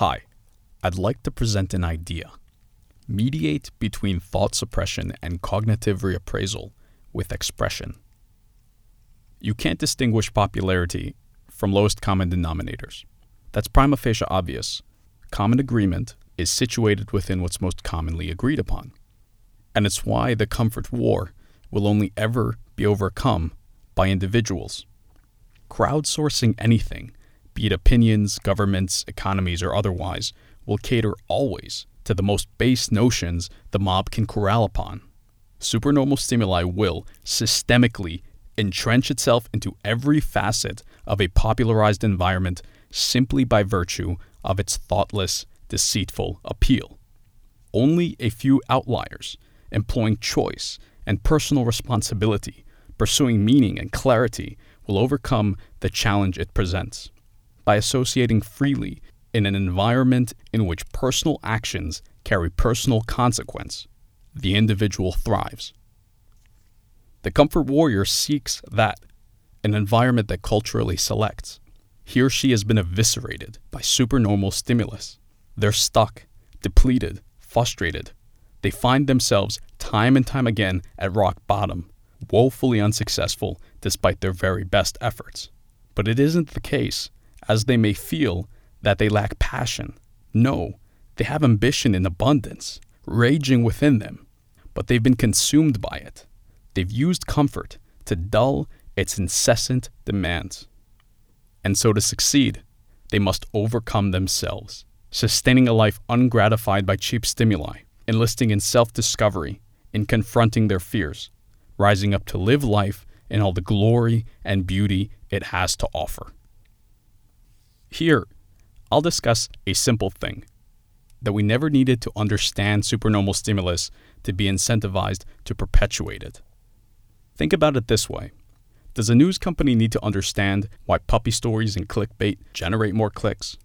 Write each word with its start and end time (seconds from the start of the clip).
Hi, 0.00 0.22
I'd 0.82 0.96
like 0.96 1.22
to 1.24 1.30
present 1.30 1.74
an 1.74 1.84
idea. 1.84 2.30
Mediate 3.06 3.70
between 3.78 4.18
thought 4.18 4.54
suppression 4.54 5.12
and 5.20 5.42
cognitive 5.42 6.00
reappraisal 6.00 6.70
with 7.12 7.30
expression. 7.30 7.96
You 9.40 9.52
can't 9.52 9.78
distinguish 9.78 10.32
popularity 10.32 11.16
from 11.50 11.74
lowest 11.74 12.00
common 12.00 12.30
denominators. 12.30 13.04
That's 13.52 13.68
prima 13.68 13.98
facie 13.98 14.24
obvious. 14.30 14.80
Common 15.30 15.60
agreement 15.60 16.16
is 16.38 16.48
situated 16.48 17.12
within 17.12 17.42
what's 17.42 17.60
most 17.60 17.82
commonly 17.82 18.30
agreed 18.30 18.58
upon. 18.58 18.92
And 19.74 19.84
it's 19.84 20.06
why 20.06 20.32
the 20.32 20.46
comfort 20.46 20.90
war 20.90 21.34
will 21.70 21.86
only 21.86 22.14
ever 22.16 22.54
be 22.74 22.86
overcome 22.86 23.52
by 23.94 24.08
individuals. 24.08 24.86
Crowdsourcing 25.68 26.54
anything, 26.56 27.12
be 27.54 27.66
it 27.66 27.72
opinions, 27.72 28.38
governments, 28.38 29.04
economies, 29.06 29.62
or 29.62 29.74
otherwise, 29.74 30.32
will 30.66 30.78
cater 30.78 31.14
always 31.28 31.86
to 32.04 32.14
the 32.14 32.22
most 32.22 32.48
base 32.58 32.90
notions 32.90 33.50
the 33.70 33.78
mob 33.78 34.10
can 34.10 34.26
corral 34.26 34.64
upon. 34.64 35.02
Supernormal 35.58 36.16
stimuli 36.16 36.62
will 36.62 37.06
systemically 37.24 38.22
entrench 38.56 39.10
itself 39.10 39.48
into 39.52 39.76
every 39.84 40.20
facet 40.20 40.82
of 41.06 41.20
a 41.20 41.28
popularized 41.28 42.04
environment 42.04 42.62
simply 42.90 43.44
by 43.44 43.62
virtue 43.62 44.16
of 44.44 44.58
its 44.58 44.76
thoughtless, 44.76 45.46
deceitful 45.68 46.40
appeal. 46.44 46.98
Only 47.72 48.16
a 48.18 48.30
few 48.30 48.60
outliers, 48.68 49.36
employing 49.70 50.16
choice 50.18 50.78
and 51.06 51.22
personal 51.22 51.64
responsibility, 51.64 52.64
pursuing 52.98 53.44
meaning 53.44 53.78
and 53.78 53.92
clarity, 53.92 54.58
will 54.86 54.98
overcome 54.98 55.56
the 55.80 55.90
challenge 55.90 56.38
it 56.38 56.52
presents. 56.54 57.10
By 57.70 57.76
associating 57.76 58.40
freely 58.40 59.00
in 59.32 59.46
an 59.46 59.54
environment 59.54 60.34
in 60.52 60.66
which 60.66 60.90
personal 60.90 61.38
actions 61.44 62.02
carry 62.24 62.50
personal 62.50 63.02
consequence, 63.02 63.86
the 64.34 64.56
individual 64.56 65.12
thrives. 65.12 65.72
The 67.22 67.30
comfort 67.30 67.66
warrior 67.66 68.04
seeks 68.04 68.60
that, 68.72 68.98
an 69.62 69.74
environment 69.74 70.26
that 70.26 70.42
culturally 70.42 70.96
selects. 70.96 71.60
He 72.02 72.20
or 72.20 72.28
she 72.28 72.50
has 72.50 72.64
been 72.64 72.76
eviscerated 72.76 73.58
by 73.70 73.82
supernormal 73.82 74.50
stimulus. 74.50 75.20
They're 75.56 75.70
stuck, 75.70 76.26
depleted, 76.62 77.20
frustrated. 77.38 78.10
They 78.62 78.72
find 78.72 79.06
themselves 79.06 79.60
time 79.78 80.16
and 80.16 80.26
time 80.26 80.48
again 80.48 80.82
at 80.98 81.14
rock 81.14 81.36
bottom, 81.46 81.88
woefully 82.32 82.80
unsuccessful 82.80 83.60
despite 83.80 84.22
their 84.22 84.32
very 84.32 84.64
best 84.64 84.98
efforts. 85.00 85.50
But 85.94 86.08
it 86.08 86.18
isn't 86.18 86.50
the 86.50 86.60
case, 86.60 87.10
as 87.48 87.64
they 87.64 87.76
may 87.76 87.92
feel, 87.92 88.48
that 88.82 88.98
they 88.98 89.08
lack 89.08 89.38
passion. 89.38 89.94
No, 90.32 90.74
they 91.16 91.24
have 91.24 91.44
ambition 91.44 91.94
in 91.94 92.06
abundance, 92.06 92.80
raging 93.06 93.62
within 93.62 93.98
them, 93.98 94.26
but 94.74 94.86
they've 94.86 95.02
been 95.02 95.16
consumed 95.16 95.80
by 95.80 95.96
it. 95.96 96.26
They've 96.74 96.90
used 96.90 97.26
comfort 97.26 97.78
to 98.06 98.16
dull 98.16 98.68
its 98.96 99.18
incessant 99.18 99.90
demands. 100.04 100.68
And 101.64 101.76
so 101.76 101.92
to 101.92 102.00
succeed, 102.00 102.62
they 103.10 103.18
must 103.18 103.46
overcome 103.52 104.12
themselves, 104.12 104.84
sustaining 105.10 105.68
a 105.68 105.72
life 105.72 106.00
ungratified 106.08 106.86
by 106.86 106.96
cheap 106.96 107.26
stimuli, 107.26 107.80
enlisting 108.06 108.50
in 108.50 108.60
self 108.60 108.92
discovery, 108.92 109.60
in 109.92 110.06
confronting 110.06 110.68
their 110.68 110.80
fears, 110.80 111.30
rising 111.76 112.14
up 112.14 112.24
to 112.26 112.38
live 112.38 112.64
life 112.64 113.06
in 113.28 113.40
all 113.40 113.52
the 113.52 113.60
glory 113.60 114.24
and 114.44 114.66
beauty 114.66 115.10
it 115.28 115.44
has 115.44 115.76
to 115.76 115.88
offer. 115.92 116.32
Here, 117.90 118.26
I'll 118.90 119.00
discuss 119.00 119.48
a 119.66 119.72
simple 119.74 120.10
thing 120.10 120.44
that 121.20 121.32
we 121.32 121.42
never 121.42 121.68
needed 121.68 122.00
to 122.02 122.12
understand 122.16 122.84
supernormal 122.84 123.34
stimulus 123.34 123.90
to 124.22 124.32
be 124.32 124.46
incentivized 124.46 125.24
to 125.44 125.54
perpetuate 125.54 126.22
it. 126.22 126.40
Think 127.36 127.52
about 127.52 127.76
it 127.76 127.88
this 127.88 128.08
way 128.08 128.32
Does 128.94 129.10
a 129.10 129.14
news 129.14 129.38
company 129.38 129.74
need 129.74 129.92
to 129.92 130.04
understand 130.04 130.68
why 130.86 130.98
puppy 130.98 131.30
stories 131.30 131.76
and 131.76 131.88
clickbait 131.88 132.38
generate 132.52 132.94
more 132.94 133.10
clicks? 133.10 133.56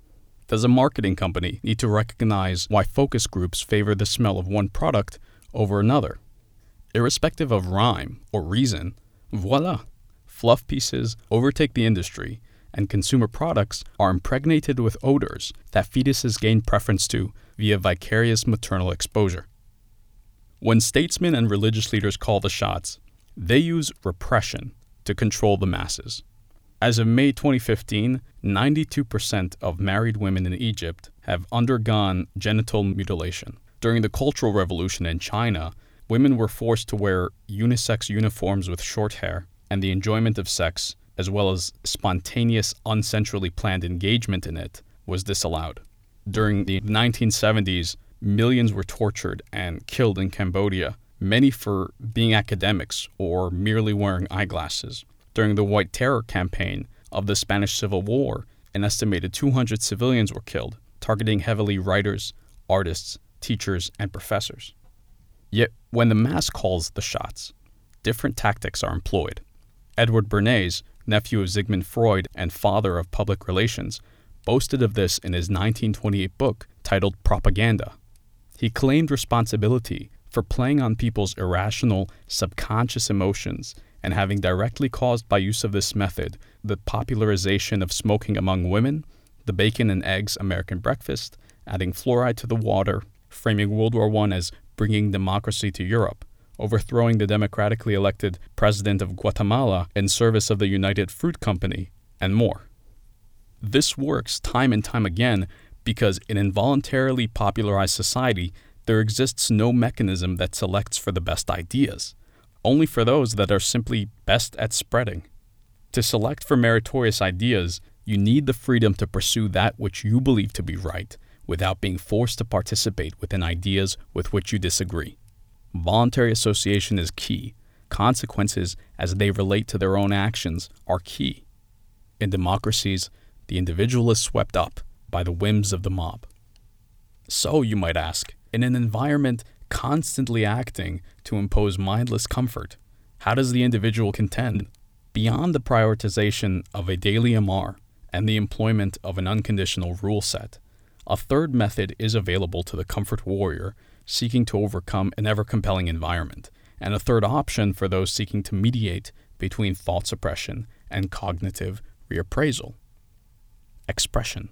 Does 0.47 0.63
a 0.63 0.67
marketing 0.67 1.15
company 1.15 1.59
need 1.63 1.79
to 1.79 1.87
recognize 1.87 2.69
why 2.69 2.83
focus 2.83 3.25
groups 3.27 3.61
favor 3.61 3.95
the 3.95 4.05
smell 4.05 4.37
of 4.37 4.47
one 4.47 4.69
product 4.69 5.17
over 5.53 5.79
another? 5.79 6.19
Irrespective 6.93 7.51
of 7.51 7.67
rhyme 7.67 8.21
or 8.31 8.43
reason, 8.43 8.95
voila, 9.31 9.81
fluff 10.25 10.65
pieces 10.67 11.15
overtake 11.31 11.73
the 11.73 11.85
industry 11.85 12.41
and 12.75 12.89
consumer 12.89 13.27
products 13.27 13.83
are 13.97 14.11
impregnated 14.11 14.79
with 14.79 14.97
odors 15.01 15.51
that 15.71 15.89
fetuses 15.89 16.39
gain 16.39 16.61
preference 16.61 17.07
to 17.07 17.33
via 17.57 17.79
vicarious 17.79 18.45
maternal 18.45 18.91
exposure. 18.91 19.47
When 20.59 20.81
statesmen 20.81 21.33
and 21.33 21.49
religious 21.49 21.91
leaders 21.91 22.17
call 22.17 22.39
the 22.39 22.49
shots, 22.49 22.99
they 23.35 23.57
use 23.57 23.91
repression 24.03 24.73
to 25.05 25.15
control 25.15 25.57
the 25.57 25.65
masses. 25.65 26.23
As 26.81 26.99
of 26.99 27.07
May 27.07 27.31
2015, 27.31 28.21
92% 28.43 29.55
of 29.61 29.79
married 29.79 30.17
women 30.17 30.45
in 30.45 30.53
Egypt 30.53 31.09
have 31.21 31.47
undergone 31.51 32.27
genital 32.37 32.83
mutilation. 32.83 33.57
During 33.79 34.01
the 34.01 34.09
Cultural 34.09 34.53
Revolution 34.53 35.05
in 35.05 35.19
China, 35.19 35.71
women 36.09 36.37
were 36.37 36.47
forced 36.47 36.89
to 36.89 36.95
wear 36.95 37.29
unisex 37.49 38.09
uniforms 38.09 38.69
with 38.69 38.81
short 38.81 39.15
hair, 39.15 39.47
and 39.69 39.81
the 39.81 39.91
enjoyment 39.91 40.37
of 40.37 40.49
sex 40.49 40.95
as 41.17 41.29
well 41.29 41.51
as 41.51 41.71
spontaneous, 41.83 42.73
uncentrally 42.85 43.53
planned 43.55 43.83
engagement 43.83 44.45
in 44.45 44.57
it, 44.57 44.81
was 45.05 45.23
disallowed. 45.23 45.79
During 46.29 46.65
the 46.65 46.81
1970s, 46.81 47.95
millions 48.21 48.73
were 48.73 48.83
tortured 48.83 49.43
and 49.53 49.85
killed 49.87 50.17
in 50.17 50.31
Cambodia, 50.31 50.97
many 51.19 51.51
for 51.51 51.91
being 52.13 52.33
academics 52.33 53.07
or 53.17 53.51
merely 53.51 53.93
wearing 53.93 54.27
eyeglasses. 54.31 55.05
During 55.33 55.55
the 55.55 55.63
White 55.63 55.93
Terror 55.93 56.23
campaign 56.23 56.87
of 57.11 57.27
the 57.27 57.35
Spanish 57.35 57.77
Civil 57.77 58.01
War, 58.01 58.45
an 58.73 58.83
estimated 58.83 59.33
200 59.33 59.81
civilians 59.81 60.33
were 60.33 60.41
killed, 60.41 60.77
targeting 60.99 61.39
heavily 61.39 61.77
writers, 61.77 62.33
artists, 62.69 63.17
teachers, 63.39 63.91
and 63.99 64.11
professors. 64.11 64.73
Yet, 65.51 65.69
when 65.91 66.09
the 66.09 66.15
mass 66.15 66.49
calls 66.49 66.89
the 66.89 67.01
shots, 67.01 67.53
different 68.03 68.35
tactics 68.35 68.83
are 68.83 68.93
employed. 68.93 69.41
Edward 69.97 70.27
Bernays, 70.27 70.83
nephew 71.07 71.41
of 71.41 71.49
Sigmund 71.49 71.85
Freud 71.85 72.27
and 72.35 72.51
father 72.51 72.97
of 72.97 73.11
public 73.11 73.47
relations, 73.47 74.01
boasted 74.45 74.81
of 74.81 74.93
this 74.93 75.17
in 75.19 75.33
his 75.33 75.49
1928 75.49 76.37
book 76.37 76.67
titled 76.83 77.15
Propaganda. 77.23 77.93
He 78.57 78.69
claimed 78.69 79.11
responsibility 79.11 80.09
for 80.29 80.43
playing 80.43 80.81
on 80.81 80.95
people's 80.95 81.33
irrational, 81.37 82.09
subconscious 82.27 83.09
emotions 83.09 83.75
and 84.03 84.13
having 84.13 84.39
directly 84.39 84.89
caused 84.89 85.27
by 85.27 85.37
use 85.37 85.63
of 85.63 85.71
this 85.71 85.95
method 85.95 86.37
the 86.63 86.77
popularization 86.77 87.81
of 87.81 87.91
smoking 87.91 88.37
among 88.37 88.69
women, 88.69 89.05
the 89.45 89.53
bacon 89.53 89.89
and 89.89 90.03
eggs 90.03 90.37
American 90.39 90.79
breakfast, 90.79 91.37
adding 91.67 91.93
fluoride 91.93 92.35
to 92.37 92.47
the 92.47 92.55
water, 92.55 93.03
framing 93.29 93.69
World 93.69 93.95
War 93.95 94.13
I 94.15 94.35
as 94.35 94.51
bringing 94.75 95.11
democracy 95.11 95.71
to 95.71 95.83
Europe, 95.83 96.24
overthrowing 96.59 97.17
the 97.17 97.27
democratically 97.27 97.93
elected 97.93 98.39
president 98.55 99.01
of 99.01 99.15
Guatemala 99.15 99.87
in 99.95 100.07
service 100.07 100.49
of 100.49 100.59
the 100.59 100.67
United 100.67 101.11
Fruit 101.11 101.39
Company, 101.39 101.91
and 102.19 102.35
more. 102.35 102.67
This 103.61 103.97
works 103.97 104.39
time 104.39 104.71
and 104.71 104.83
time 104.83 105.05
again 105.05 105.47
because 105.83 106.19
in 106.27 106.37
involuntarily 106.37 107.27
popularized 107.27 107.93
society, 107.93 108.53
there 108.85 108.99
exists 108.99 109.49
no 109.49 109.71
mechanism 109.71 110.35
that 110.35 110.55
selects 110.55 110.97
for 110.97 111.11
the 111.11 111.21
best 111.21 111.49
ideas, 111.49 112.15
only 112.63 112.85
for 112.85 113.03
those 113.03 113.33
that 113.33 113.51
are 113.51 113.59
simply 113.59 114.09
best 114.25 114.55
at 114.57 114.73
spreading. 114.73 115.23
To 115.93 116.03
select 116.03 116.43
for 116.43 116.57
meritorious 116.57 117.21
ideas, 117.21 117.79
you 118.03 118.17
need 118.17 118.45
the 118.45 118.53
freedom 118.53 118.93
to 118.95 119.07
pursue 119.07 119.47
that 119.49 119.75
which 119.77 120.03
you 120.03 120.19
believe 120.21 120.53
to 120.53 120.63
be 120.63 120.75
right 120.75 121.17
without 121.47 121.81
being 121.81 121.97
forced 121.97 122.37
to 122.39 122.45
participate 122.45 123.19
within 123.21 123.43
ideas 123.43 123.97
with 124.13 124.33
which 124.33 124.51
you 124.51 124.59
disagree. 124.59 125.17
Voluntary 125.75 126.31
association 126.31 126.97
is 126.97 127.11
key. 127.11 127.53
Consequences 127.89 128.77
as 128.97 129.15
they 129.15 129.29
relate 129.29 129.67
to 129.67 129.77
their 129.77 129.97
own 129.97 130.13
actions 130.13 130.69
are 130.87 130.99
key. 130.99 131.43
In 132.19 132.29
democracies, 132.29 133.09
the 133.47 133.57
individual 133.57 134.09
is 134.09 134.19
swept 134.19 134.55
up 134.55 134.79
by 135.09 135.21
the 135.23 135.33
whims 135.33 135.73
of 135.73 135.83
the 135.83 135.89
mob. 135.89 136.25
So, 137.27 137.61
you 137.61 137.75
might 137.75 137.97
ask, 137.97 138.33
in 138.53 138.63
an 138.63 138.75
environment 138.75 139.43
constantly 139.69 140.45
acting 140.45 141.01
to 141.25 141.35
impose 141.35 141.77
mindless 141.77 142.25
comfort, 142.25 142.77
how 143.19 143.35
does 143.35 143.51
the 143.51 143.63
individual 143.63 144.13
contend? 144.13 144.67
Beyond 145.11 145.53
the 145.53 145.59
prioritization 145.59 146.63
of 146.73 146.87
a 146.87 146.97
daily 146.97 147.31
MR 147.31 147.75
and 148.13 148.29
the 148.29 148.37
employment 148.37 148.97
of 149.03 149.17
an 149.17 149.27
unconditional 149.27 149.95
rule 150.01 150.21
set, 150.21 150.57
a 151.05 151.17
third 151.17 151.53
method 151.53 151.95
is 151.99 152.15
available 152.15 152.63
to 152.63 152.75
the 152.77 152.85
comfort 152.85 153.25
warrior 153.25 153.75
seeking 154.05 154.45
to 154.45 154.59
overcome 154.59 155.11
an 155.17 155.25
ever 155.25 155.43
compelling 155.43 155.87
environment, 155.87 156.49
and 156.79 156.93
a 156.93 156.99
third 156.99 157.23
option 157.23 157.73
for 157.73 157.87
those 157.87 158.11
seeking 158.11 158.43
to 158.43 158.55
mediate 158.55 159.11
between 159.37 159.75
thought 159.75 160.07
suppression 160.07 160.67
and 160.89 161.11
cognitive 161.11 161.81
reappraisal 162.09 162.73
expression. 163.87 164.49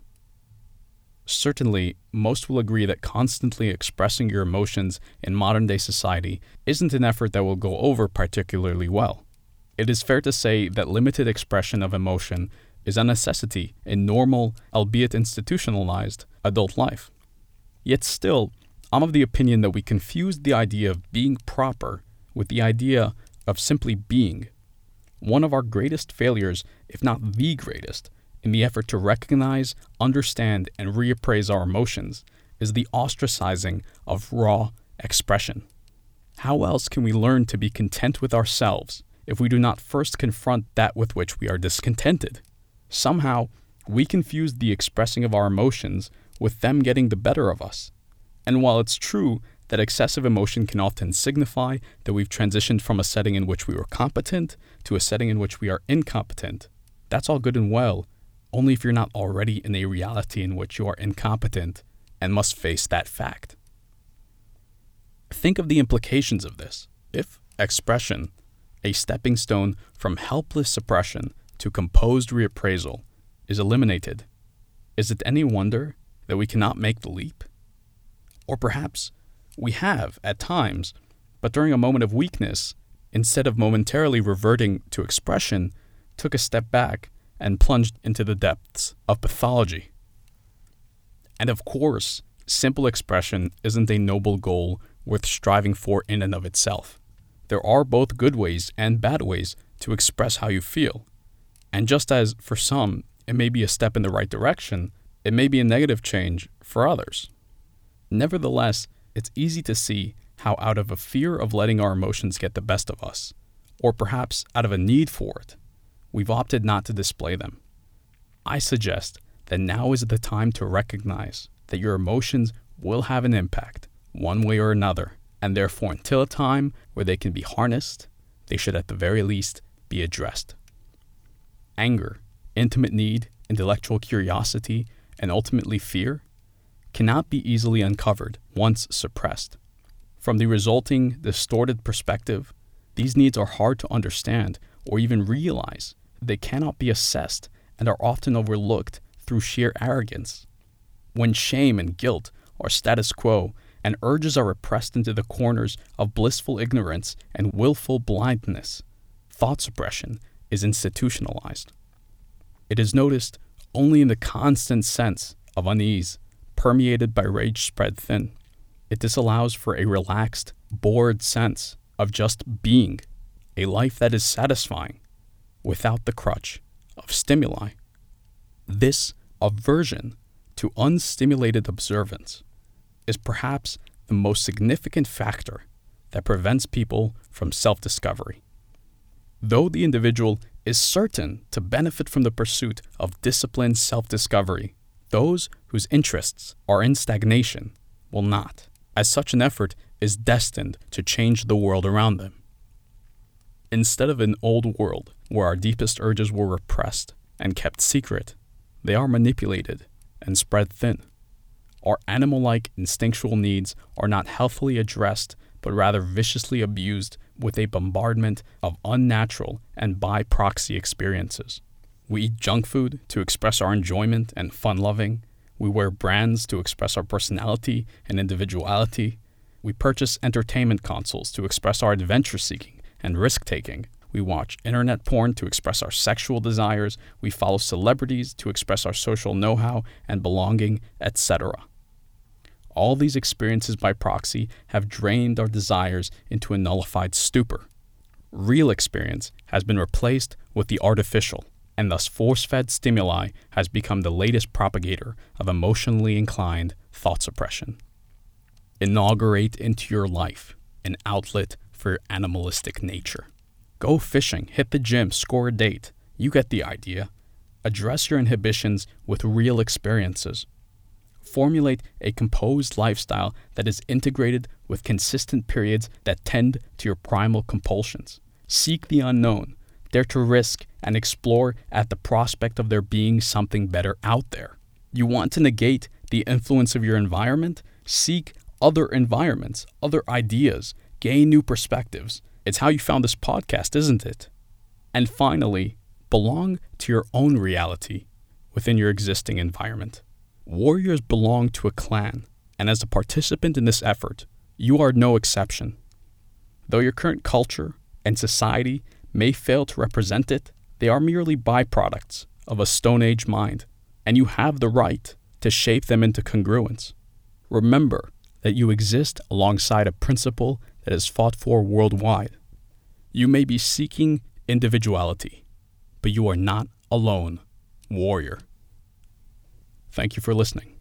Certainly, 1.25 1.95
most 2.11 2.49
will 2.49 2.59
agree 2.59 2.85
that 2.85 3.01
constantly 3.01 3.69
expressing 3.69 4.29
your 4.29 4.41
emotions 4.41 4.99
in 5.23 5.35
modern 5.35 5.67
day 5.67 5.77
society 5.77 6.41
isn't 6.65 6.93
an 6.93 7.03
effort 7.03 7.31
that 7.31 7.45
will 7.45 7.55
go 7.55 7.77
over 7.77 8.07
particularly 8.07 8.89
well. 8.89 9.23
It 9.77 9.89
is 9.89 10.03
fair 10.03 10.19
to 10.21 10.31
say 10.31 10.67
that 10.67 10.89
limited 10.89 11.27
expression 11.27 11.81
of 11.81 11.93
emotion 11.93 12.51
is 12.85 12.97
a 12.97 13.03
necessity 13.03 13.73
in 13.85 14.05
normal, 14.05 14.53
albeit 14.73 15.15
institutionalized, 15.15 16.25
adult 16.43 16.77
life. 16.77 17.09
Yet 17.83 18.03
still, 18.03 18.51
I'm 18.93 19.01
of 19.01 19.11
the 19.11 19.23
opinion 19.23 19.61
that 19.61 19.71
we 19.71 19.81
confuse 19.81 20.37
the 20.37 20.53
idea 20.53 20.91
of 20.91 21.11
being 21.11 21.37
proper 21.47 22.03
with 22.35 22.47
the 22.49 22.61
idea 22.61 23.15
of 23.47 23.59
simply 23.59 23.95
being. 23.95 24.49
One 25.17 25.43
of 25.43 25.51
our 25.51 25.63
greatest 25.63 26.11
failures, 26.11 26.63
if 26.87 27.01
not 27.01 27.37
the 27.37 27.55
greatest, 27.55 28.11
in 28.43 28.51
the 28.51 28.63
effort 28.63 28.87
to 28.89 28.99
recognize, 28.99 29.73
understand, 29.99 30.69
and 30.77 30.93
reappraise 30.93 31.51
our 31.51 31.63
emotions 31.63 32.23
is 32.59 32.73
the 32.73 32.87
ostracizing 32.93 33.81
of 34.05 34.31
raw 34.31 34.69
expression. 34.99 35.63
How 36.37 36.63
else 36.63 36.87
can 36.87 37.01
we 37.01 37.13
learn 37.13 37.47
to 37.47 37.57
be 37.57 37.71
content 37.71 38.21
with 38.21 38.31
ourselves 38.31 39.01
if 39.25 39.39
we 39.39 39.49
do 39.49 39.57
not 39.57 39.81
first 39.81 40.19
confront 40.19 40.67
that 40.75 40.95
with 40.95 41.15
which 41.15 41.39
we 41.39 41.49
are 41.49 41.57
discontented? 41.57 42.41
Somehow, 42.89 43.49
we 43.87 44.05
confuse 44.05 44.53
the 44.53 44.71
expressing 44.71 45.23
of 45.23 45.33
our 45.33 45.47
emotions 45.47 46.11
with 46.39 46.61
them 46.61 46.83
getting 46.83 47.09
the 47.09 47.15
better 47.15 47.49
of 47.49 47.59
us. 47.59 47.91
And 48.45 48.61
while 48.61 48.79
it's 48.79 48.95
true 48.95 49.41
that 49.69 49.79
excessive 49.79 50.25
emotion 50.25 50.67
can 50.67 50.79
often 50.79 51.13
signify 51.13 51.77
that 52.03 52.13
we've 52.13 52.29
transitioned 52.29 52.81
from 52.81 52.99
a 52.99 53.03
setting 53.03 53.35
in 53.35 53.45
which 53.45 53.67
we 53.67 53.75
were 53.75 53.87
competent 53.89 54.57
to 54.83 54.95
a 54.95 54.99
setting 54.99 55.29
in 55.29 55.39
which 55.39 55.61
we 55.61 55.69
are 55.69 55.81
incompetent, 55.87 56.67
that's 57.09 57.29
all 57.29 57.39
good 57.39 57.55
and 57.55 57.71
well 57.71 58.07
only 58.53 58.73
if 58.73 58.83
you're 58.83 58.93
not 58.93 59.09
already 59.15 59.57
in 59.65 59.75
a 59.75 59.85
reality 59.85 60.43
in 60.43 60.55
which 60.55 60.77
you 60.77 60.87
are 60.87 60.95
incompetent 60.99 61.83
and 62.21 62.33
must 62.33 62.55
face 62.55 62.87
that 62.87 63.07
fact. 63.07 63.55
Think 65.31 65.57
of 65.57 65.67
the 65.67 65.79
implications 65.79 66.45
of 66.45 66.57
this. 66.57 66.87
If 67.11 67.39
expression, 67.57 68.31
a 68.83 68.93
stepping 68.93 69.35
stone 69.35 69.75
from 69.97 70.17
helpless 70.17 70.69
suppression 70.69 71.33
to 71.57 71.71
composed 71.71 72.29
reappraisal, 72.29 73.01
is 73.47 73.59
eliminated, 73.59 74.25
is 74.95 75.11
it 75.11 75.23
any 75.25 75.43
wonder 75.43 75.95
that 76.27 76.37
we 76.37 76.47
cannot 76.47 76.77
make 76.77 77.01
the 77.01 77.09
leap? 77.09 77.43
Or 78.47 78.57
perhaps 78.57 79.11
we 79.57 79.71
have 79.71 80.19
at 80.23 80.39
times, 80.39 80.93
but 81.41 81.51
during 81.51 81.73
a 81.73 81.77
moment 81.77 82.03
of 82.03 82.13
weakness, 82.13 82.75
instead 83.11 83.47
of 83.47 83.57
momentarily 83.57 84.19
reverting 84.21 84.81
to 84.91 85.01
expression, 85.01 85.71
took 86.17 86.33
a 86.33 86.39
step 86.39 86.71
back 86.71 87.09
and 87.39 87.59
plunged 87.59 87.99
into 88.03 88.23
the 88.23 88.35
depths 88.35 88.95
of 89.07 89.21
pathology. 89.21 89.91
And 91.39 91.49
of 91.49 91.65
course, 91.65 92.21
simple 92.47 92.87
expression 92.87 93.51
isn't 93.63 93.91
a 93.91 93.97
noble 93.97 94.37
goal 94.37 94.81
worth 95.05 95.25
striving 95.25 95.73
for 95.73 96.03
in 96.07 96.21
and 96.21 96.33
of 96.33 96.45
itself. 96.45 96.99
There 97.49 97.65
are 97.65 97.83
both 97.83 98.17
good 98.17 98.35
ways 98.35 98.71
and 98.77 99.01
bad 99.01 99.21
ways 99.21 99.55
to 99.81 99.91
express 99.91 100.37
how 100.37 100.47
you 100.47 100.61
feel. 100.61 101.05
And 101.71 101.87
just 101.87 102.11
as 102.11 102.35
for 102.39 102.55
some, 102.55 103.03
it 103.27 103.35
may 103.35 103.49
be 103.49 103.63
a 103.63 103.67
step 103.67 103.97
in 103.97 104.03
the 104.03 104.09
right 104.09 104.29
direction, 104.29 104.91
it 105.23 105.33
may 105.33 105.47
be 105.47 105.59
a 105.59 105.63
negative 105.63 106.01
change 106.01 106.49
for 106.61 106.87
others. 106.87 107.29
Nevertheless, 108.13 108.87
it's 109.15 109.31
easy 109.33 109.63
to 109.63 109.73
see 109.73 110.13
how, 110.37 110.55
out 110.59 110.77
of 110.77 110.91
a 110.91 110.95
fear 110.95 111.35
of 111.35 111.51
letting 111.51 111.81
our 111.81 111.93
emotions 111.93 112.37
get 112.37 112.53
the 112.53 112.61
best 112.61 112.91
of 112.91 113.03
us, 113.03 113.33
or 113.81 113.91
perhaps 113.91 114.45
out 114.53 114.65
of 114.65 114.71
a 114.71 114.77
need 114.77 115.09
for 115.09 115.33
it, 115.41 115.55
we've 116.11 116.29
opted 116.29 116.63
not 116.63 116.85
to 116.85 116.93
display 116.93 117.35
them. 117.35 117.59
I 118.45 118.59
suggest 118.59 119.17
that 119.47 119.59
now 119.59 119.93
is 119.93 120.01
the 120.01 120.19
time 120.19 120.51
to 120.51 120.65
recognize 120.67 121.49
that 121.67 121.79
your 121.79 121.95
emotions 121.95 122.53
will 122.79 123.03
have 123.03 123.25
an 123.25 123.33
impact, 123.33 123.87
one 124.11 124.43
way 124.43 124.59
or 124.59 124.71
another, 124.71 125.13
and 125.41 125.57
therefore, 125.57 125.93
until 125.93 126.21
a 126.21 126.27
time 126.27 126.71
where 126.93 127.03
they 127.03 127.17
can 127.17 127.31
be 127.31 127.41
harnessed, 127.41 128.07
they 128.45 128.57
should 128.57 128.75
at 128.75 128.89
the 128.89 128.93
very 128.93 129.23
least 129.23 129.63
be 129.89 130.03
addressed. 130.03 130.53
Anger, 131.79 132.19
intimate 132.55 132.93
need, 132.93 133.29
intellectual 133.49 133.97
curiosity, 133.97 134.85
and 135.17 135.31
ultimately 135.31 135.79
fear 135.79 136.21
cannot 136.93 137.29
be 137.29 137.49
easily 137.49 137.81
uncovered 137.81 138.37
once 138.55 138.87
suppressed. 138.91 139.57
From 140.19 140.37
the 140.37 140.45
resulting 140.45 141.17
distorted 141.21 141.83
perspective, 141.83 142.53
these 142.95 143.17
needs 143.17 143.37
are 143.37 143.45
hard 143.45 143.79
to 143.79 143.91
understand 143.91 144.59
or 144.85 144.99
even 144.99 145.25
realize 145.25 145.95
they 146.21 146.37
cannot 146.37 146.77
be 146.79 146.89
assessed 146.89 147.49
and 147.79 147.89
are 147.89 147.97
often 147.99 148.35
overlooked 148.35 149.01
through 149.19 149.41
sheer 149.41 149.73
arrogance. 149.81 150.45
When 151.13 151.33
shame 151.33 151.79
and 151.79 151.97
guilt 151.97 152.31
are 152.61 152.69
status 152.69 153.11
quo 153.11 153.53
and 153.83 153.95
urges 154.01 154.37
are 154.37 154.45
repressed 154.45 154.95
into 154.95 155.13
the 155.13 155.23
corners 155.23 155.77
of 155.99 156.13
blissful 156.13 156.59
ignorance 156.59 157.15
and 157.35 157.51
willful 157.53 157.99
blindness, 157.99 158.81
thought 159.29 159.59
suppression 159.59 160.19
is 160.49 160.63
institutionalized. 160.63 161.73
It 162.69 162.79
is 162.79 162.93
noticed 162.93 163.39
only 163.73 164.01
in 164.01 164.07
the 164.07 164.15
constant 164.15 164.85
sense 164.85 165.35
of 165.57 165.67
unease 165.67 166.19
permeated 166.63 167.13
by 167.13 167.23
rage 167.23 167.65
spread 167.65 167.97
thin. 167.97 168.31
It 168.89 168.99
disallows 168.99 169.53
for 169.53 169.75
a 169.75 169.83
relaxed, 169.83 170.53
bored 170.71 171.21
sense 171.21 171.75
of 171.99 172.09
just 172.09 172.61
being, 172.61 173.01
a 173.57 173.65
life 173.65 173.99
that 173.99 174.13
is 174.13 174.23
satisfying, 174.23 175.01
without 175.61 176.05
the 176.05 176.13
crutch 176.13 176.61
of 176.95 177.11
stimuli. 177.11 177.71
This 178.65 179.13
aversion 179.41 180.15
to 180.55 180.69
unstimulated 180.77 181.67
observance 181.67 182.43
is 183.07 183.17
perhaps 183.17 183.77
the 184.07 184.13
most 184.13 184.45
significant 184.45 185.05
factor 185.05 185.65
that 186.11 186.23
prevents 186.23 186.65
people 186.65 187.13
from 187.29 187.51
self 187.51 187.81
discovery. 187.81 188.41
Though 189.41 189.67
the 189.67 189.83
individual 189.83 190.39
is 190.65 190.77
certain 190.77 191.41
to 191.51 191.59
benefit 191.59 192.07
from 192.07 192.23
the 192.23 192.31
pursuit 192.31 192.81
of 193.01 193.19
disciplined 193.19 193.77
self 193.77 194.07
discovery, 194.07 194.75
those 195.13 195.47
whose 195.67 195.87
interests 195.91 196.55
are 196.67 196.81
in 196.81 196.95
stagnation 196.95 197.71
will 198.09 198.23
not, 198.23 198.67
as 198.97 199.07
such 199.07 199.31
an 199.31 199.43
effort 199.43 199.75
is 200.01 200.17
destined 200.17 200.75
to 200.89 201.03
change 201.03 201.45
the 201.45 201.55
world 201.55 201.85
around 201.85 202.17
them. 202.17 202.41
Instead 203.71 204.09
of 204.09 204.19
an 204.19 204.33
old 204.41 204.75
world 204.79 205.13
where 205.29 205.45
our 205.45 205.55
deepest 205.55 205.99
urges 206.01 206.31
were 206.31 206.47
repressed 206.47 207.13
and 207.39 207.55
kept 207.55 207.79
secret, 207.79 208.33
they 208.83 208.95
are 208.95 209.07
manipulated 209.07 209.85
and 210.19 210.35
spread 210.35 210.73
thin. 210.73 210.97
Our 211.83 211.99
animal 212.07 212.41
like 212.41 212.71
instinctual 212.75 213.35
needs 213.35 213.75
are 213.95 214.07
not 214.07 214.25
healthily 214.25 214.79
addressed, 214.79 215.35
but 215.61 215.73
rather 215.73 216.01
viciously 216.01 216.61
abused 216.61 217.17
with 217.37 217.59
a 217.59 217.67
bombardment 217.67 218.41
of 218.63 218.77
unnatural 218.83 219.61
and 219.77 219.99
by 219.99 220.23
proxy 220.23 220.75
experiences. 220.75 221.61
We 222.09 222.23
eat 222.23 222.37
junk 222.37 222.65
food 222.65 222.99
to 223.09 223.21
express 223.21 223.61
our 223.61 223.73
enjoyment 223.73 224.33
and 224.35 224.53
fun 224.53 224.77
loving. 224.77 225.23
We 225.57 225.69
wear 225.69 225.89
brands 225.89 226.45
to 226.47 226.59
express 226.59 226.97
our 226.97 227.03
personality 227.03 227.87
and 228.07 228.19
individuality. 228.19 229.19
We 229.61 229.73
purchase 229.73 230.19
entertainment 230.21 230.83
consoles 230.83 231.31
to 231.31 231.45
express 231.45 231.81
our 231.81 231.93
adventure 231.93 232.37
seeking 232.37 232.81
and 233.01 233.17
risk 233.17 233.45
taking. 233.45 233.85
We 234.11 234.21
watch 234.21 234.57
internet 234.63 235.05
porn 235.05 235.33
to 235.35 235.45
express 235.45 235.81
our 235.81 235.91
sexual 235.91 236.39
desires. 236.39 236.97
We 237.21 237.29
follow 237.29 237.57
celebrities 237.57 238.33
to 238.35 238.49
express 238.49 238.85
our 238.85 238.93
social 238.93 239.33
know 239.33 239.55
how 239.55 239.83
and 240.07 240.21
belonging, 240.21 240.81
etc. 241.01 241.53
All 242.75 242.95
these 242.95 243.15
experiences 243.15 243.75
by 243.75 243.93
proxy 243.93 244.49
have 244.67 244.89
drained 244.89 245.39
our 245.39 245.47
desires 245.47 246.11
into 246.29 246.53
a 246.53 246.57
nullified 246.57 247.15
stupor. 247.15 247.67
Real 248.31 248.69
experience 248.69 249.31
has 249.47 249.63
been 249.63 249.79
replaced 249.79 250.35
with 250.53 250.67
the 250.67 250.79
artificial, 250.81 251.45
and 251.77 251.91
thus 251.91 252.07
force 252.07 252.43
fed 252.43 252.69
stimuli 252.69 253.29
has 253.51 253.67
become 253.67 254.01
the 254.01 254.11
latest 254.11 254.53
propagator 254.53 255.15
of 255.39 255.47
emotionally 255.47 256.17
inclined 256.17 256.75
thought 256.91 257.21
suppression. 257.21 257.77
Inaugurate 258.79 259.55
into 259.55 259.93
your 259.93 260.07
life 260.07 260.55
an 260.85 260.97
outlet 261.05 261.55
for 261.71 261.99
animalistic 262.09 262.83
nature. 262.83 263.27
Go 263.79 263.97
fishing, 263.97 264.47
hit 264.51 264.71
the 264.71 264.79
gym, 264.79 265.11
score 265.11 265.49
a 265.49 265.51
date. 265.51 265.91
You 266.17 266.29
get 266.29 266.49
the 266.49 266.63
idea. 266.63 267.09
Address 267.63 268.09
your 268.09 268.19
inhibitions 268.19 268.87
with 269.05 269.23
real 269.23 269.59
experiences. 269.59 270.45
Formulate 271.21 271.81
a 272.01 272.11
composed 272.11 272.77
lifestyle 272.77 273.33
that 273.55 273.67
is 273.67 273.81
integrated 273.87 274.47
with 274.67 274.83
consistent 274.83 275.47
periods 275.47 275.89
that 276.03 276.23
tend 276.25 276.59
to 276.77 276.89
your 276.89 276.95
primal 276.95 277.43
compulsions. 277.43 278.19
Seek 278.47 278.87
the 278.87 278.99
unknown. 278.99 279.55
Dare 279.93 280.03
to 280.05 280.19
risk 280.19 280.65
and 280.81 280.95
explore 280.95 281.55
at 281.71 281.91
the 281.91 281.95
prospect 281.95 282.57
of 282.57 282.69
there 282.69 282.81
being 282.81 283.21
something 283.21 283.67
better 283.67 283.95
out 284.03 284.31
there. 284.31 284.57
You 284.91 285.05
want 285.05 285.31
to 285.33 285.39
negate 285.39 285.87
the 286.09 286.23
influence 286.25 286.75
of 286.75 286.83
your 286.83 286.97
environment? 286.97 287.61
Seek 287.85 288.33
other 288.59 288.87
environments, 288.87 289.67
other 289.83 290.01
ideas, 290.09 290.73
gain 290.99 291.29
new 291.29 291.43
perspectives. 291.43 292.23
It's 292.43 292.57
how 292.57 292.69
you 292.69 292.79
found 292.79 293.03
this 293.03 293.13
podcast, 293.13 293.75
isn't 293.75 294.03
it? 294.03 294.29
And 294.95 295.07
finally, 295.07 295.77
belong 296.09 296.59
to 296.79 296.91
your 296.91 297.05
own 297.13 297.37
reality 297.37 298.05
within 298.55 298.79
your 298.79 298.89
existing 298.89 299.37
environment. 299.37 300.01
Warriors 300.43 301.01
belong 301.01 301.49
to 301.49 301.67
a 301.67 301.71
clan, 301.71 302.25
and 302.57 302.67
as 302.67 302.81
a 302.81 302.87
participant 302.87 303.59
in 303.59 303.65
this 303.65 303.83
effort, 303.83 304.25
you 304.57 304.81
are 304.81 304.91
no 304.91 305.15
exception. 305.15 305.77
Though 306.67 306.79
your 306.79 306.91
current 306.93 307.21
culture 307.21 307.75
and 308.03 308.17
society 308.17 308.81
may 309.13 309.31
fail 309.31 309.65
to 309.67 309.79
represent 309.79 310.31
it, 310.31 310.51
they 310.79 310.89
are 310.89 310.99
merely 310.99 311.37
byproducts 311.37 312.25
of 312.47 312.59
a 312.59 312.65
Stone 312.65 313.01
Age 313.01 313.27
mind, 313.27 313.65
and 314.05 314.17
you 314.17 314.25
have 314.25 314.59
the 314.59 314.69
right 314.69 315.15
to 315.41 315.49
shape 315.49 315.85
them 315.85 316.03
into 316.03 316.21
congruence. 316.21 316.93
Remember 317.49 318.09
that 318.41 318.55
you 318.55 318.69
exist 318.69 319.21
alongside 319.29 319.87
a 319.87 319.91
principle 319.91 320.61
that 320.83 320.93
is 320.93 321.07
fought 321.07 321.35
for 321.35 321.63
worldwide. 321.63 322.37
You 323.11 323.27
may 323.27 323.45
be 323.45 323.57
seeking 323.57 324.21
individuality, 324.47 325.45
but 326.01 326.11
you 326.11 326.27
are 326.27 326.35
not 326.35 326.67
alone, 326.91 327.39
warrior. 327.89 328.39
Thank 329.91 330.15
you 330.15 330.21
for 330.21 330.33
listening. 330.33 330.72